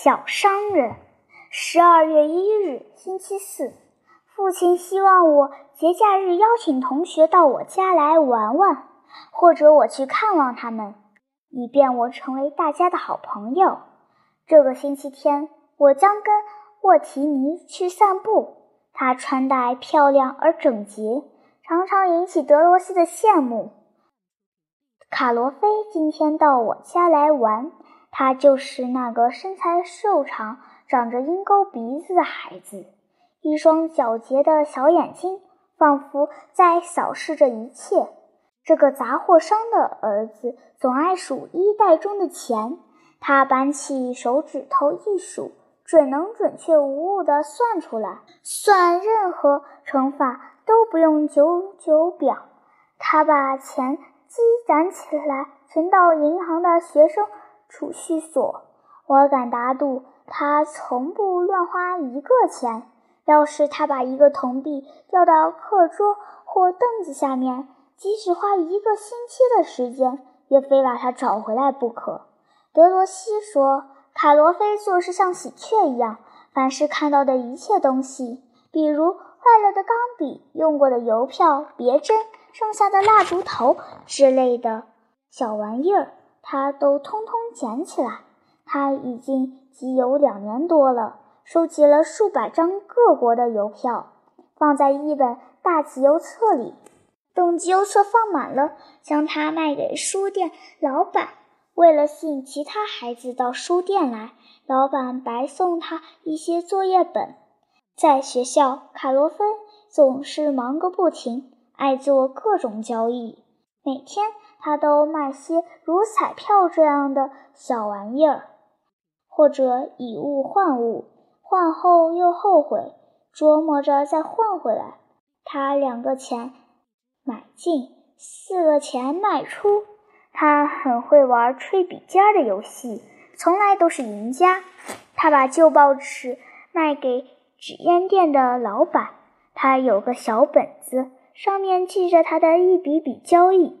[0.00, 0.94] 小商人，
[1.50, 3.74] 十二月一日，星期四。
[4.28, 8.84] 父亲希望我节假日邀请同学到我家来玩玩，
[9.32, 10.94] 或者我去看望他们，
[11.50, 13.78] 以便我成为大家的好朋友。
[14.46, 16.32] 这个星期天，我将跟
[16.82, 18.68] 沃提尼去散步。
[18.92, 21.24] 他穿戴漂亮而整洁，
[21.64, 23.72] 常常引起德罗西的羡慕。
[25.10, 27.72] 卡罗菲今天到我家来玩。
[28.18, 30.58] 他就是那个身材瘦长、
[30.88, 32.84] 长着鹰钩鼻子的孩子，
[33.42, 35.40] 一双皎洁的小眼睛
[35.76, 38.08] 仿佛在扫视着一切。
[38.64, 42.80] 这个杂货商的儿子总爱数衣袋中的钱，
[43.20, 45.52] 他扳起手指头一数，
[45.84, 52.36] 准能准确无误地算出来，算任何乘法都不用九九表。
[52.98, 53.96] 他把钱
[54.26, 57.24] 积攒起来，存到银行的学生。
[57.68, 58.62] 储蓄所，
[59.06, 62.82] 我敢打赌，他从不乱花一个钱。
[63.24, 72.22] 要是他把一个铜币掉到课桌或凳子下面，即使花一个星期的时间，也非把它找回来不可。
[72.72, 76.16] 德罗西说：“卡罗菲做事像喜鹊一样，
[76.54, 79.18] 凡是看到的一切东西，比如坏
[79.62, 82.16] 了的钢笔、用过的邮票、别针、
[82.52, 84.84] 剩下的蜡烛头之类的
[85.30, 86.12] 小玩意儿。”
[86.50, 88.20] 他都通通捡起来。
[88.64, 94.12] 他已经集邮两年多了，收集了数百张各国的邮票，
[94.56, 96.72] 放在一本大集邮册里。
[97.34, 101.28] 等集邮册放满了，将它卖给书店老板。
[101.74, 104.32] 为了吸引其他孩子到书店来，
[104.66, 107.34] 老板白送他一些作业本。
[107.94, 109.46] 在学校，卡罗芬
[109.90, 113.44] 总是忙个不停，爱做各种交易，
[113.84, 114.26] 每天。
[114.60, 118.48] 他都卖些如彩票这样的小玩意儿，
[119.28, 121.06] 或者以物换物，
[121.40, 122.92] 换后又后悔，
[123.34, 124.94] 琢磨着再换回来。
[125.44, 126.52] 他两个钱
[127.24, 129.84] 买进，四个钱卖出。
[130.32, 133.02] 他很会玩吹笔尖的游戏，
[133.36, 134.62] 从来都是赢家。
[135.16, 136.38] 他把旧报纸
[136.70, 137.26] 卖给
[137.58, 139.10] 纸烟店的老板。
[139.54, 143.76] 他有个小本子，上面记着他的一笔笔交易。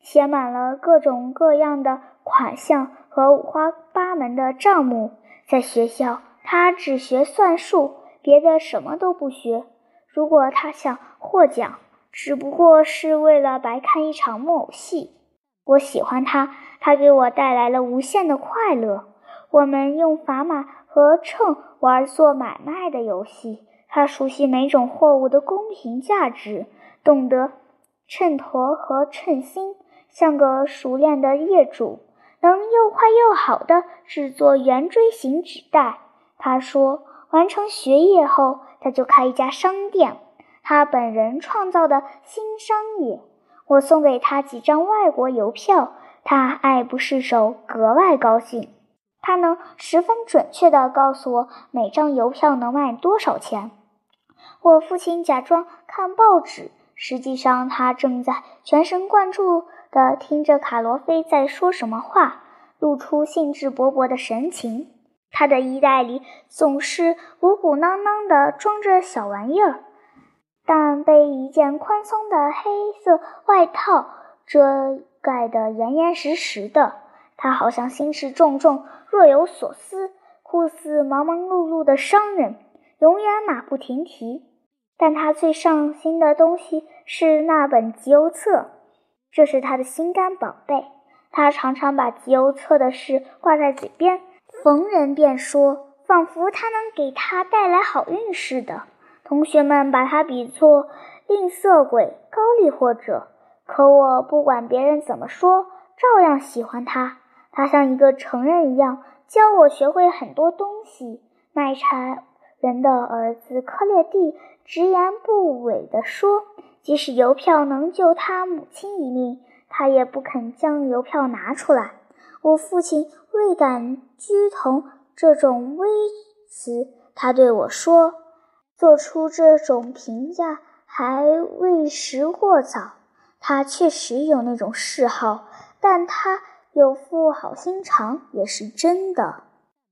[0.00, 5.12] 写满了各种各样的款项和五花八门的账目。
[5.46, 9.64] 在学校，他只学算术，别的什么都不学。
[10.08, 11.78] 如果他想获奖，
[12.12, 15.12] 只不过是为了白看一场木偶戏。
[15.64, 19.04] 我喜欢他，他给我带来了无限的快乐。
[19.50, 23.66] 我们用砝码和秤玩做买卖的游戏。
[23.88, 26.66] 他熟悉每种货物的公平价值，
[27.02, 27.50] 懂得
[28.06, 29.74] 秤砣和称心。
[30.10, 32.00] 像个熟练的业主，
[32.40, 35.98] 能又快又好的制作圆锥形纸袋。
[36.38, 40.18] 他说，完成学业后，他就开一家商店，
[40.62, 43.20] 他本人创造的新商业。
[43.66, 45.92] 我送给他几张外国邮票，
[46.24, 48.68] 他爱不释手，格外高兴。
[49.22, 53.70] 他能十分准确地告诉我每张邮票能卖多少钱。
[54.62, 59.66] 我父亲假装看报纸，实际上他正在全神贯注。
[59.90, 62.42] 的听着卡罗菲在说什么话，
[62.78, 64.88] 露出兴致勃勃的神情。
[65.32, 69.84] 他的衣袋里总是鼓鼓囊囊地装着小玩意儿，
[70.66, 72.70] 但被一件宽松的黑
[73.02, 74.10] 色外套
[74.46, 76.94] 遮盖得严严实实的。
[77.36, 80.10] 他好像心事重重，若有所思，
[80.42, 82.56] 酷似忙忙碌碌的商人，
[82.98, 84.44] 永远马不停蹄。
[84.98, 88.66] 但他最上心的东西是那本集邮册。
[89.32, 90.84] 这是他的心肝宝贝，
[91.30, 94.20] 他常常把集邮册的事挂在嘴边，
[94.62, 98.82] 逢人便说，仿佛他能给他带来好运似的。
[99.24, 100.88] 同学们把他比作
[101.28, 103.28] 吝啬鬼、高利或者，
[103.64, 107.18] 可我不管别人怎么说，照样喜欢他。
[107.52, 111.22] 他像一个成人一样，教我学会很多东西。
[111.52, 112.24] 卖茶
[112.60, 116.42] 人的儿子克列蒂直言不讳地说。
[116.82, 121.92] 即使邮票能救他母亲一命，他也不肯将邮票拿出来。
[122.42, 124.84] 我父亲未敢居同
[125.14, 125.88] 这种微
[126.48, 128.14] 词，他对我说
[128.74, 131.24] ：“做出这种评价还
[131.58, 132.92] 为时过早。”
[133.38, 135.46] 他确实有那种嗜好，
[135.80, 136.40] 但他
[136.72, 139.44] 有副好心肠也是真的。